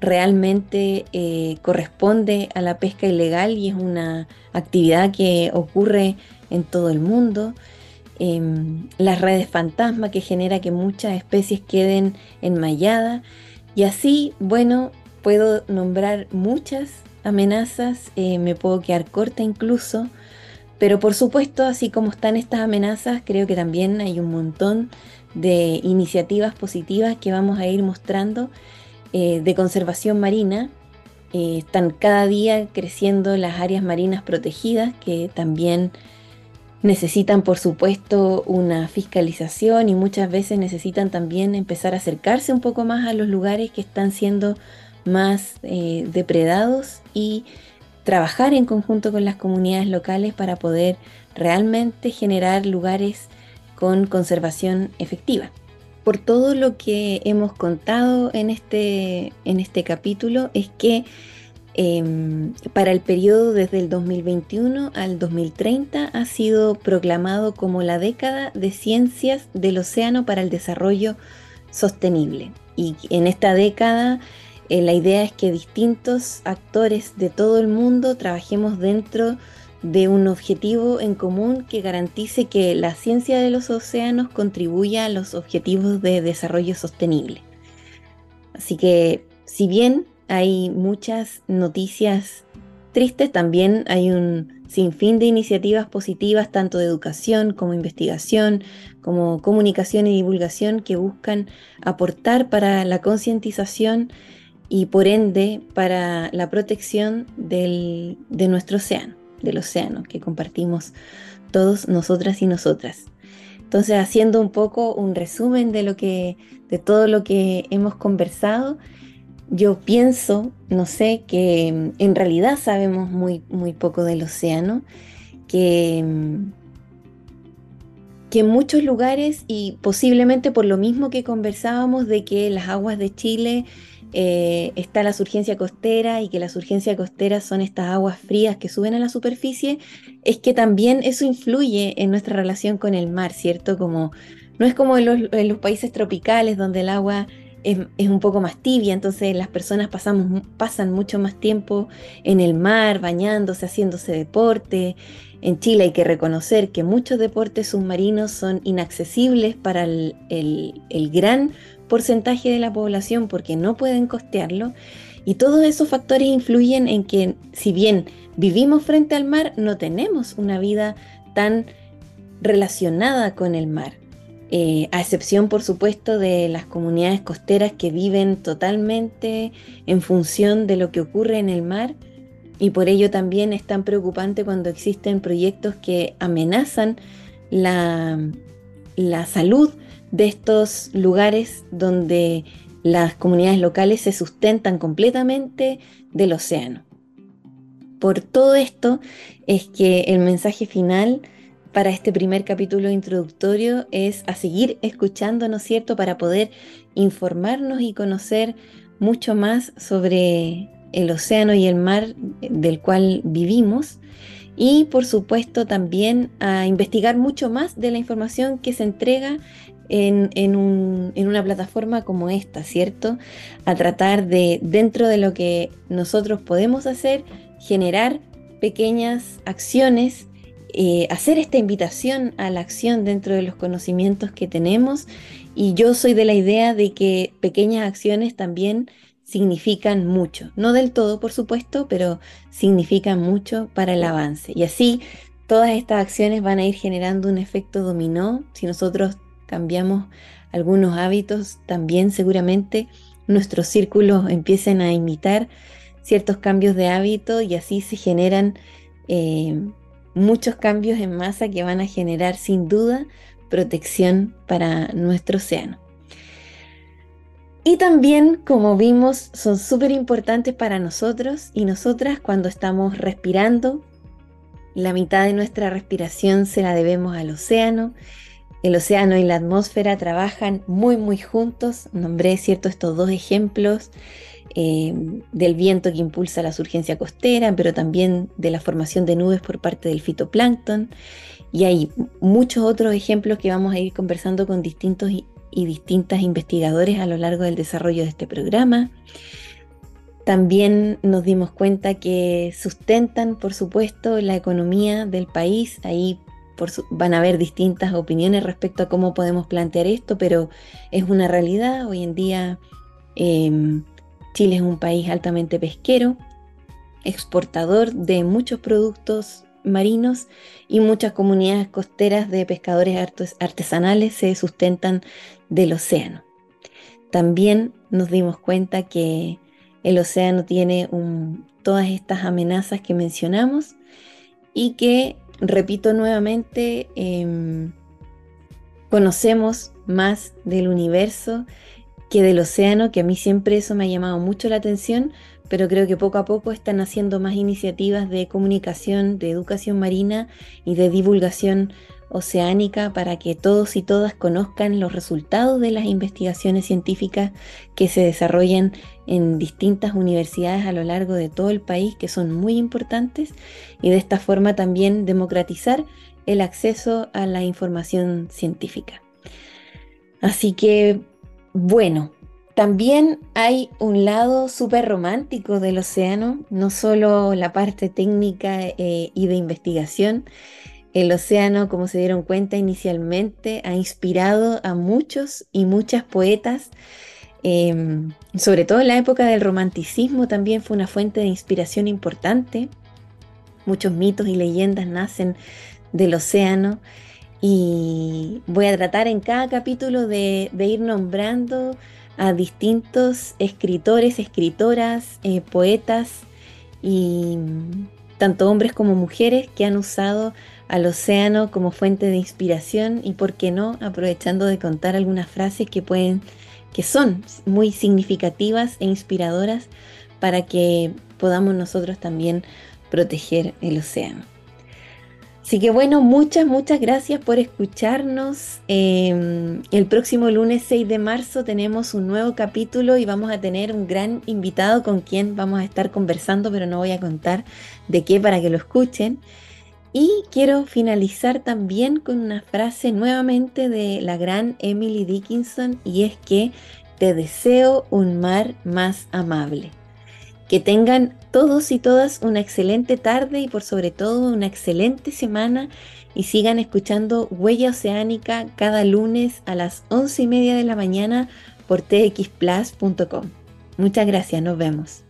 realmente 0.01 1.05
eh, 1.13 1.59
corresponde 1.63 2.49
a 2.55 2.63
la 2.63 2.79
pesca 2.79 3.07
ilegal 3.07 3.59
y 3.59 3.69
es 3.69 3.75
una 3.75 4.29
actividad 4.53 5.13
que 5.13 5.51
ocurre 5.53 6.17
en 6.51 6.65
todo 6.65 6.91
el 6.91 7.01
mundo. 7.01 7.55
Em, 8.21 8.89
las 8.99 9.21
redes 9.21 9.49
fantasma 9.49 10.11
que 10.11 10.21
genera 10.21 10.61
que 10.61 10.71
muchas 10.71 11.17
especies 11.17 11.61
queden 11.61 12.15
enmayadas. 12.43 13.23
Y 13.75 13.85
así, 13.85 14.33
bueno, 14.41 14.91
puedo 15.23 15.65
nombrar 15.69 16.27
muchas 16.33 16.91
amenazas, 17.25 18.11
eh, 18.17 18.39
me 18.39 18.55
puedo 18.55 18.81
quedar 18.81 19.05
corta 19.05 19.43
incluso, 19.43 20.09
pero 20.79 21.01
por 21.01 21.15
supuesto, 21.15 21.65
así 21.65 21.91
como 21.91 22.11
están 22.11 22.37
estas 22.37 22.61
amenazas, 22.61 23.23
creo 23.25 23.47
que 23.47 23.57
también 23.57 24.01
hay 24.01 24.21
un 24.21 24.31
montón 24.31 24.91
de 25.35 25.81
iniciativas 25.83 26.55
positivas 26.55 27.17
que 27.21 27.33
vamos 27.33 27.59
a 27.59 27.67
ir 27.67 27.83
mostrando 27.83 28.51
eh, 29.13 29.41
de 29.43 29.55
conservación 29.55 30.21
marina. 30.21 30.71
Eh, 31.33 31.59
están 31.59 31.91
cada 31.91 32.27
día 32.27 32.67
creciendo 32.73 33.37
las 33.37 33.61
áreas 33.61 33.83
marinas 33.83 34.23
protegidas, 34.23 34.95
que 35.05 35.31
también 35.33 35.93
necesitan 36.83 37.43
por 37.43 37.59
supuesto 37.59 38.43
una 38.47 38.89
fiscalización 38.89 39.89
y 39.89 39.95
muchas 39.95 40.31
veces 40.31 40.59
necesitan 40.59 41.11
también 41.11 41.55
empezar 41.55 41.95
a 41.95 41.97
acercarse 41.97 42.53
un 42.53 42.61
poco 42.61 42.85
más 42.85 43.07
a 43.07 43.13
los 43.13 43.29
lugares 43.29 43.71
que 43.71 43.81
están 43.81 44.13
siendo 44.13 44.57
más 45.05 45.55
eh, 45.63 46.07
depredados 46.13 47.01
y 47.15 47.45
trabajar 48.05 48.55
en 48.55 48.65
conjunto 48.65 49.13
con 49.13 49.25
las 49.25 49.37
comunidades 49.37 49.89
locales 49.89 50.35
para 50.35 50.57
poder 50.57 50.97
realmente 51.35 52.11
generar 52.11 52.65
lugares 52.65 53.29
con 53.75 54.07
conservación 54.07 54.91
efectiva. 54.99 55.51
Por 56.09 56.17
todo 56.17 56.55
lo 56.55 56.79
que 56.79 57.21
hemos 57.27 57.53
contado 57.53 58.31
en 58.33 58.49
este, 58.49 59.35
en 59.45 59.61
este 59.61 59.85
capítulo 59.85 60.49
es 60.55 60.71
que 60.79 61.05
Em, 61.81 62.55
para 62.73 62.91
el 62.91 63.01
periodo 63.01 63.53
desde 63.53 63.79
el 63.79 63.89
2021 63.89 64.91
al 64.97 65.21
2030 65.21 66.07
ha 66.07 66.25
sido 66.25 66.75
proclamado 66.75 67.55
como 67.55 67.85
la 67.85 68.01
década 68.01 68.51
de 68.53 68.73
ciencias 68.73 69.47
del 69.55 69.79
océano 69.79 70.27
para 70.27 70.43
el 70.43 70.51
desarrollo 70.51 71.15
sostenible. 71.71 72.51
Y 72.75 72.97
en 73.11 73.29
esta 73.29 73.55
década 73.55 74.19
eh, 74.69 74.83
la 74.83 74.93
idea 74.93 75.23
es 75.23 75.31
que 75.31 75.53
distintos 75.53 76.41
actores 76.43 77.13
de 77.17 77.31
todo 77.31 77.61
el 77.61 77.69
mundo 77.69 78.17
trabajemos 78.17 78.81
dentro 78.81 79.33
de 79.33 79.37
un 79.83 80.27
objetivo 80.29 81.01
en 81.01 81.15
común 81.15 81.65
que 81.69 81.81
garantice 81.81 82.47
que 82.47 82.75
la 82.75 82.95
ciencia 82.95 83.39
de 83.39 83.51
los 83.51 83.71
océanos 83.71 84.29
contribuya 84.29 85.05
a 85.05 85.09
los 85.09 85.35
objetivos 85.35 86.03
de 86.03 86.21
desarrollo 86.21 86.75
sostenible. 86.75 87.43
Así 88.55 88.77
que 88.77 89.25
si 89.45 89.69
bien 89.69 90.07
hay 90.27 90.69
muchas 90.71 91.43
noticias 91.47 92.45
tristes, 92.93 93.31
también 93.31 93.85
hay 93.89 94.11
un 94.11 94.63
sinfín 94.69 95.19
de 95.19 95.27
iniciativas 95.27 95.87
positivas, 95.87 96.51
tanto 96.51 96.77
de 96.79 96.85
educación 96.85 97.53
como 97.55 97.73
investigación, 97.73 98.65
como 99.01 99.41
comunicación 99.41 100.07
y 100.07 100.15
divulgación, 100.17 100.81
que 100.81 100.97
buscan 100.97 101.49
aportar 101.81 102.51
para 102.51 102.85
la 102.85 103.01
concientización 103.01 104.13
y 104.69 104.87
por 104.87 105.07
ende 105.07 105.63
para 105.73 106.31
la 106.33 106.51
protección 106.51 107.27
de 107.37 108.17
nuestro 108.29 108.77
océano, 108.77 109.15
del 109.43 109.59
océano 109.59 110.03
que 110.03 110.21
compartimos 110.21 110.93
todos 111.51 111.89
nosotras 111.89 112.43
y 112.43 112.47
nosotras. 112.47 113.07
Entonces, 113.59 113.99
haciendo 113.99 114.41
un 114.41 114.51
poco 114.51 114.95
un 114.95 115.15
resumen 115.15 115.73
de 115.73 115.83
lo 115.83 115.97
que, 115.97 116.37
de 116.71 116.79
todo 116.79 117.07
lo 117.07 117.23
que 117.23 117.67
hemos 117.71 117.95
conversado, 117.97 118.79
yo 119.51 119.79
pienso, 119.79 120.53
no 120.69 120.87
sé, 120.87 121.25
que 121.27 121.73
mm, 121.73 122.03
en 122.03 122.15
realidad 122.15 122.59
sabemos 122.59 123.11
muy, 123.11 123.43
muy 123.49 123.73
poco 123.73 124.05
del 124.05 124.23
océano, 124.23 124.83
que, 125.47 126.03
mm, 126.03 126.53
que 128.31 128.41
en 128.41 128.49
muchos 128.49 128.83
lugares, 128.83 129.45
y 129.49 129.79
posiblemente 129.81 130.51
por 130.51 130.65
lo 130.65 130.77
mismo 130.77 131.11
que 131.11 131.25
conversábamos 131.25 132.07
de 132.07 132.25
que 132.25 132.51
las 132.51 132.69
aguas 132.69 132.99
de 132.99 133.15
Chile 133.15 133.65
eh, 134.13 134.73
está 134.77 135.03
la 135.03 135.13
surgencia 135.13 135.57
costera 135.57 136.23
y 136.23 136.29
que 136.29 136.39
la 136.39 136.49
surgencia 136.49 136.97
costera 136.97 137.41
son 137.41 137.61
estas 137.61 137.89
aguas 137.91 138.19
frías 138.19 138.57
que 138.57 138.69
suben 138.69 138.95
a 138.95 138.99
la 138.99 139.09
superficie, 139.09 139.79
es 140.25 140.39
que 140.39 140.55
también 140.55 141.01
eso 141.03 141.25
influye 141.25 141.95
en 142.03 142.11
nuestra 142.11 142.37
relación 142.37 142.79
con 142.79 142.95
el 142.95 143.09
mar, 143.09 143.33
¿cierto? 143.33 143.77
Como 143.77 144.13
no 144.59 144.67
es 144.67 144.75
como 144.75 144.99
en 144.99 145.49
los 145.49 145.59
países 145.59 145.93
tropicales 145.93 146.57
donde 146.57 146.81
el 146.81 146.89
agua 146.89 147.27
es, 147.65 148.09
un 148.09 148.21
poco 148.21 148.41
más 148.41 148.57
tibia, 148.57 148.95
entonces 148.95 149.37
las 149.37 149.49
personas 149.49 149.89
pasan 149.89 150.91
mucho 150.93 151.19
más 151.19 151.39
tiempo 151.39 151.89
en 152.25 152.41
el 152.41 152.55
mar, 152.55 153.01
bañándose, 153.01 153.67
haciéndose 153.67 154.13
deporte. 154.13 154.97
En 155.43 155.61
Chile 155.61 155.85
hay 155.85 155.93
que 155.93 156.03
reconocer 156.03 156.71
que 156.71 156.83
muchos 156.83 157.19
deportes 157.19 157.69
submarinos 157.69 158.31
son 158.31 158.61
inaccesibles 158.65 159.55
para 159.55 159.85
el 159.85 161.11
gran 161.13 161.53
porcentaje 161.89 162.51
de 162.51 162.59
la 162.59 162.73
población 162.73 163.29
porque 163.29 163.57
no 163.57 163.77
pueden 163.77 164.07
costearlo. 164.07 164.73
Y 165.25 165.35
todos 165.35 165.65
esos 165.65 165.89
factores 165.89 166.29
influyen 166.29 166.89
en 166.89 167.05
que 167.05 167.35
si 167.53 167.73
bien 167.73 168.07
vivimos 168.37 168.83
frente 168.85 169.15
al 169.15 169.25
mar, 169.25 169.53
no 169.57 169.77
tenemos 169.77 170.35
una 170.39 170.59
vida 170.59 170.95
tan 171.35 171.67
relacionada 172.41 173.35
con 173.35 173.55
el 173.55 173.67
mar. 173.67 173.95
Eh, 174.51 174.89
a 174.93 175.01
excepción 175.03 175.51
por 175.51 175.63
supuesto 175.63 176.19
de 176.19 176.49
las 176.49 176.65
comunidades 176.65 177.21
costeras 177.21 177.73
que 177.73 177.91
viven 177.91 178.37
totalmente 178.37 179.53
en 179.85 180.01
función 180.01 180.67
de 180.67 180.77
lo 180.77 180.91
que 180.91 181.03
ocurre 181.03 181.39
en 181.39 181.51
el 181.51 181.61
mar 181.61 181.95
y 182.59 182.71
por 182.71 182.89
ello 182.89 183.11
también 183.11 183.53
es 183.53 183.63
tan 183.63 183.85
preocupante 183.85 184.45
cuando 184.45 184.71
existen 184.71 185.21
proyectos 185.21 185.75
que 185.77 186.15
amenazan 186.19 186.97
la, 187.51 188.19
la 188.97 189.27
salud 189.27 189.71
de 190.11 190.27
estos 190.27 190.91
lugares 190.95 191.65
donde 191.71 192.45
las 192.83 193.15
comunidades 193.15 193.59
locales 193.59 194.01
se 194.03 194.13
sustentan 194.13 194.79
completamente 194.79 195.81
del 196.13 196.33
océano. 196.33 196.85
Por 197.99 198.21
todo 198.21 198.55
esto 198.55 199.01
es 199.47 199.69
que 199.69 200.03
el 200.03 200.21
mensaje 200.21 200.67
final 200.67 201.23
para 201.73 201.91
este 201.91 202.13
primer 202.13 202.45
capítulo 202.45 202.91
introductorio 202.91 203.87
es 203.91 204.23
a 204.27 204.35
seguir 204.35 204.79
escuchando, 204.83 205.49
¿no 205.49 205.57
es 205.57 205.65
cierto?, 205.65 205.97
para 205.97 206.17
poder 206.17 206.51
informarnos 206.95 207.81
y 207.81 207.93
conocer 207.93 208.55
mucho 209.01 209.35
más 209.35 209.73
sobre 209.77 210.71
el 210.93 211.11
océano 211.11 211.55
y 211.55 211.67
el 211.67 211.75
mar 211.75 212.15
del 212.41 212.81
cual 212.81 213.21
vivimos 213.25 213.99
y 214.57 214.87
por 214.87 215.05
supuesto 215.05 215.67
también 215.67 216.31
a 216.41 216.67
investigar 216.67 217.17
mucho 217.17 217.49
más 217.49 217.79
de 217.79 217.93
la 217.93 217.99
información 217.99 218.59
que 218.59 218.73
se 218.73 218.83
entrega 218.83 219.39
en, 219.89 220.57
una 220.57 221.43
plataforma 221.43 222.05
como 222.05 222.31
esta, 222.31 222.63
¿cierto? 222.63 223.19
A 223.65 223.75
tratar 223.75 224.27
de, 224.27 224.59
dentro 224.63 225.09
de 225.09 225.19
lo 225.19 225.35
que 225.35 225.71
nosotros 225.89 226.41
podemos 226.41 226.87
hacer, 226.87 227.25
generar 227.61 228.21
pequeñas 228.61 229.41
acciones, 229.45 230.27
eh, 230.75 231.07
hacer 231.11 231.39
esta 231.39 231.59
invitación 231.59 232.35
a 232.37 232.51
la 232.51 232.61
acción 232.61 233.05
dentro 233.05 233.35
de 233.35 233.43
los 233.43 233.55
conocimientos 233.55 234.31
que 234.31 234.47
tenemos. 234.47 235.07
Y 235.55 235.75
yo 235.75 235.95
soy 235.95 236.15
de 236.15 236.25
la 236.25 236.35
idea 236.35 236.75
de 236.75 236.93
que 236.93 237.33
pequeñas 237.41 237.87
acciones 237.87 238.37
también 238.37 238.91
significan 239.25 240.07
mucho. 240.07 240.53
No 240.57 240.73
del 240.73 240.93
todo, 240.93 241.21
por 241.21 241.33
supuesto, 241.33 241.87
pero 241.89 242.19
significan 242.51 243.21
mucho 243.21 243.69
para 243.75 243.95
el 243.95 244.03
avance. 244.03 244.53
Y 244.55 244.63
así 244.63 245.01
todas 245.47 245.71
estas 245.71 246.01
acciones 246.01 246.43
van 246.43 246.59
a 246.59 246.67
ir 246.67 246.75
generando 246.75 247.29
un 247.29 247.39
efecto 247.39 247.83
dominó. 247.83 248.45
Si 248.53 248.67
nosotros 248.67 249.17
cambiamos 249.49 250.05
algunos 250.53 250.97
hábitos, 250.97 251.59
también 251.67 252.13
seguramente 252.13 252.89
nuestros 253.27 253.67
círculos 253.67 254.31
empiecen 254.31 254.81
a 254.81 254.93
imitar 254.93 255.49
ciertos 256.03 256.39
cambios 256.39 256.77
de 256.77 256.89
hábito 256.89 257.41
y 257.41 257.55
así 257.55 257.81
se 257.81 257.97
generan 257.97 258.59
eh, 259.09 259.61
muchos 260.15 260.57
cambios 260.57 261.01
en 261.01 261.17
masa 261.17 261.49
que 261.49 261.63
van 261.65 261.81
a 261.81 261.87
generar 261.87 262.37
sin 262.37 262.69
duda 262.69 263.07
protección 263.51 264.35
para 264.47 264.89
nuestro 264.89 265.39
océano. 265.39 265.79
Y 267.65 267.77
también, 267.77 268.41
como 268.47 268.77
vimos, 268.77 269.31
son 269.35 269.59
súper 269.59 269.91
importantes 269.91 270.55
para 270.55 270.79
nosotros 270.79 271.51
y 271.53 271.67
nosotras 271.67 272.21
cuando 272.21 272.49
estamos 272.49 272.97
respirando. 272.97 273.85
La 274.75 274.93
mitad 274.95 275.27
de 275.27 275.35
nuestra 275.35 275.69
respiración 275.69 276.47
se 276.47 276.63
la 276.63 276.75
debemos 276.75 277.17
al 277.17 277.31
océano 277.31 277.93
el 278.63 278.75
océano 278.75 279.17
y 279.17 279.25
la 279.25 279.37
atmósfera 279.37 279.97
trabajan 279.97 280.63
muy, 280.67 280.97
muy 280.97 281.19
juntos. 281.19 281.89
Nombré, 281.93 282.37
cierto, 282.37 282.69
estos 282.69 282.97
dos 282.97 283.11
ejemplos 283.11 283.91
eh, 284.55 284.95
del 285.33 285.55
viento 285.55 285.93
que 285.93 285.99
impulsa 285.99 286.43
la 286.43 286.53
surgencia 286.53 286.99
costera, 286.99 287.55
pero 287.55 287.73
también 287.73 288.31
de 288.37 288.51
la 288.51 288.61
formación 288.61 289.07
de 289.07 289.17
nubes 289.17 289.41
por 289.41 289.61
parte 289.61 289.89
del 289.89 290.01
fitoplancton. 290.01 290.91
Y 291.53 291.65
hay 291.65 291.91
muchos 292.21 292.65
otros 292.65 292.95
ejemplos 292.95 293.39
que 293.39 293.51
vamos 293.51 293.75
a 293.75 293.79
ir 293.79 293.93
conversando 293.93 294.47
con 294.47 294.63
distintos 294.63 295.11
y, 295.11 295.25
y 295.51 295.67
distintas 295.67 296.21
investigadores 296.21 296.99
a 296.99 297.07
lo 297.07 297.17
largo 297.17 297.45
del 297.45 297.55
desarrollo 297.55 298.03
de 298.03 298.09
este 298.09 298.27
programa. 298.27 298.91
También 300.25 300.99
nos 301.03 301.25
dimos 301.25 301.53
cuenta 301.53 301.95
que 301.95 302.53
sustentan, 302.55 303.37
por 303.37 303.55
supuesto, 303.55 304.21
la 304.21 304.37
economía 304.37 305.07
del 305.07 305.27
país. 305.27 305.81
Ahí 305.85 306.19
van 306.91 307.15
a 307.15 307.19
haber 307.19 307.39
distintas 307.39 307.95
opiniones 307.95 308.43
respecto 308.43 308.83
a 308.83 308.89
cómo 308.89 309.15
podemos 309.15 309.47
plantear 309.47 309.87
esto, 309.87 310.19
pero 310.19 310.51
es 310.91 311.05
una 311.05 311.29
realidad. 311.29 311.87
Hoy 311.87 312.03
en 312.03 312.15
día 312.15 312.59
em, 313.17 313.85
Chile 314.35 314.57
es 314.57 314.63
un 314.63 314.79
país 314.79 315.09
altamente 315.09 315.59
pesquero, 315.59 316.17
exportador 317.05 317.93
de 317.93 318.25
muchos 318.25 318.61
productos 318.61 319.45
marinos 319.65 320.29
y 320.69 320.81
muchas 320.81 321.13
comunidades 321.13 321.69
costeras 321.69 322.31
de 322.31 322.47
pescadores 322.47 323.37
artesanales 323.41 324.15
se 324.15 324.35
sustentan 324.35 325.03
del 325.49 325.73
océano. 325.73 326.23
También 327.11 327.73
nos 327.91 328.11
dimos 328.11 328.39
cuenta 328.39 328.83
que 328.83 329.39
el 329.83 329.99
océano 329.99 330.45
tiene 330.45 330.89
todas 331.63 331.89
estas 331.89 332.25
amenazas 332.25 332.81
que 332.81 332.95
mencionamos 332.95 333.77
y 334.53 334.73
que 334.73 335.17
repito 335.41 335.93
nuevamente, 335.93 336.89
em, 336.95 337.73
conocemos 338.91 339.73
más 339.87 340.35
del 340.45 340.69
universo 340.69 341.47
que 342.11 342.23
del 342.23 342.39
océano, 342.39 342.91
que 342.91 343.01
a 343.01 343.05
mí 343.05 343.17
siempre 343.17 343.57
eso 343.57 343.75
me 343.75 343.85
ha 343.85 343.89
llamado 343.89 344.19
mucho 344.19 344.49
la 344.49 344.57
atención, 344.57 345.13
pero 345.49 345.69
creo 345.69 345.87
que 345.87 345.97
poco 345.97 346.19
a 346.19 346.25
poco 346.25 346.53
están 346.53 346.81
haciendo 346.81 347.21
más 347.21 347.35
iniciativas 347.35 348.09
de 348.09 348.29
comunicación, 348.29 349.19
de 349.19 349.31
educación 349.31 349.79
marina 349.79 350.29
y 350.65 350.75
de 350.75 350.91
divulgación 350.91 351.73
oceánica 352.11 352.93
para 352.93 353.19
que 353.19 353.35
todos 353.35 353.77
y 353.77 353.83
todas 353.83 354.15
conozcan 354.15 354.81
los 354.81 354.93
resultados 354.93 355.61
de 355.61 355.71
las 355.71 355.85
investigaciones 355.85 356.67
científicas 356.67 357.33
que 357.75 357.89
se 357.89 358.03
desarrollan 358.03 358.73
en 359.07 359.39
distintas 359.39 359.95
universidades 359.95 360.67
a 360.67 360.73
lo 360.73 360.85
largo 360.85 361.15
de 361.15 361.29
todo 361.29 361.51
el 361.51 361.61
país, 361.61 361.97
que 361.97 362.09
son 362.09 362.33
muy 362.33 362.57
importantes, 362.57 363.35
y 363.83 363.91
de 363.91 363.97
esta 363.97 364.19
forma 364.19 364.55
también 364.55 365.07
democratizar 365.07 365.85
el 366.27 366.41
acceso 366.41 367.09
a 367.13 367.27
la 367.27 367.43
información 367.43 368.29
científica. 368.31 369.03
Así 370.21 370.53
que, 370.53 371.01
bueno, 371.53 372.13
también 372.55 373.21
hay 373.35 373.71
un 373.79 374.05
lado 374.05 374.49
súper 374.49 374.89
romántico 374.89 375.61
del 375.61 375.79
océano, 375.79 376.41
no 376.51 376.71
solo 376.71 377.35
la 377.35 377.53
parte 377.53 377.89
técnica 377.89 378.59
eh, 378.63 379.13
y 379.15 379.27
de 379.29 379.37
investigación, 379.37 380.25
el 381.01 381.13
océano, 381.13 381.69
como 381.69 381.87
se 381.87 381.99
dieron 381.99 382.23
cuenta 382.23 382.57
inicialmente, 382.57 383.63
ha 383.65 383.75
inspirado 383.75 384.61
a 384.65 384.75
muchos 384.75 385.47
y 385.53 385.65
muchas 385.65 386.03
poetas. 386.03 386.71
Em, 387.45 388.13
sobre 388.37 388.65
todo 388.65 388.81
en 388.81 388.89
la 388.89 388.99
época 388.99 389.27
del 389.27 389.41
romanticismo 389.41 390.27
también 390.27 390.61
fue 390.61 390.77
una 390.77 390.89
fuente 390.89 391.21
de 391.21 391.27
inspiración 391.27 391.87
importante. 391.87 392.69
Muchos 393.65 393.93
mitos 393.93 394.27
y 394.27 394.35
leyendas 394.35 394.87
nacen 394.87 395.37
del 395.93 396.15
océano 396.15 396.81
y 397.41 398.43
voy 398.47 398.67
a 398.67 398.77
tratar 398.77 399.07
en 399.07 399.21
cada 399.21 399.49
capítulo 399.49 400.09
de, 400.09 400.51
ir 400.59 400.81
nombrando 400.81 401.77
a 402.17 402.33
distintos 402.33 403.37
escritores, 403.39 404.19
escritoras, 404.19 405.21
eh, 405.23 405.41
poetas 405.43 406.23
y 406.83 407.39
tanto 408.19 408.51
hombres 408.51 408.73
como 408.73 408.95
mujeres 408.95 409.49
que 409.55 409.65
han 409.65 409.77
usado 409.77 410.35
al 410.69 410.85
océano 410.87 411.51
como 411.51 411.71
fuente 411.71 412.07
de 412.07 412.17
inspiración 412.17 413.01
y, 413.03 413.15
por 413.15 413.33
qué 413.33 413.51
no, 413.51 413.79
aprovechando 413.81 414.45
de 414.45 414.59
contar 414.59 414.97
algunas 414.97 415.29
frases 415.29 415.69
que 415.71 415.83
pueden, 415.83 416.21
que 416.73 416.83
son 416.83 417.25
muy 417.47 417.73
significativas 417.73 418.77
e 418.81 418.85
inspiradoras 418.85 419.69
para 420.21 420.43
que 420.43 420.93
podamos 421.17 421.55
nosotros 421.55 421.99
también 421.99 422.45
proteger 422.91 423.55
el 423.61 423.79
océano. 423.79 424.38
Así 425.49 425.61
que 425.61 425.71
bueno, 425.71 426.03
muchas, 426.03 426.47
muchas 426.47 426.79
gracias 426.79 427.23
por 427.23 427.39
escucharnos. 427.39 428.59
Em, 428.69 429.63
el 429.71 429.87
próximo 429.87 430.29
lunes 430.29 430.63
6 430.69 430.87
de 430.87 430.99
marzo 430.99 431.43
tenemos 431.43 431.95
un 431.95 432.07
nuevo 432.07 432.35
capítulo 432.35 432.99
y 432.99 433.07
vamos 433.07 433.31
a 433.31 433.41
tener 433.41 433.73
un 433.73 433.87
gran 433.87 434.21
invitado 434.27 434.83
con 434.83 435.01
quien 435.01 435.37
vamos 435.37 435.61
a 435.61 435.65
estar 435.65 435.91
conversando, 435.91 436.53
pero 436.53 436.67
no 436.67 436.77
voy 436.77 436.91
a 436.91 437.01
contar 437.01 437.47
de 437.89 438.05
qué 438.05 438.21
para 438.21 438.43
que 438.43 438.51
lo 438.51 438.59
escuchen. 438.59 439.21
Y 439.95 440.11
quiero 440.31 440.67
finalizar 440.67 441.39
también 441.41 441.99
con 441.99 442.19
una 442.19 442.43
frase 442.43 442.93
nuevamente 442.93 443.71
de 443.71 444.03
la 444.03 444.19
gran 444.19 444.55
Emily 444.59 445.07
Dickinson 445.07 445.81
y 445.83 446.03
es 446.03 446.19
que 446.19 446.53
te 446.99 447.15
deseo 447.15 447.87
un 447.89 448.21
mar 448.21 448.55
más 448.65 449.09
amable. 449.13 449.71
Que 450.49 450.61
tengan 450.61 451.15
todos 451.31 451.71
y 451.73 451.79
todas 451.79 452.21
una 452.23 452.41
excelente 452.41 452.97
tarde 452.97 453.41
y 453.41 453.49
por 453.49 453.63
sobre 453.63 453.91
todo 453.91 454.29
una 454.33 454.47
excelente 454.47 455.13
semana 455.13 455.69
y 456.15 456.25
sigan 456.25 456.59
escuchando 456.59 457.29
Huella 457.31 457.71
Oceánica 457.71 458.47
cada 458.57 458.85
lunes 458.85 459.43
a 459.47 459.55
las 459.55 459.85
once 459.89 460.23
y 460.23 460.27
media 460.27 460.57
de 460.57 460.65
la 460.65 460.77
mañana 460.77 461.29
por 461.67 461.83
txplus.com. 461.83 463.31
Muchas 463.77 464.07
gracias, 464.07 464.43
nos 464.43 464.57
vemos. 464.57 465.08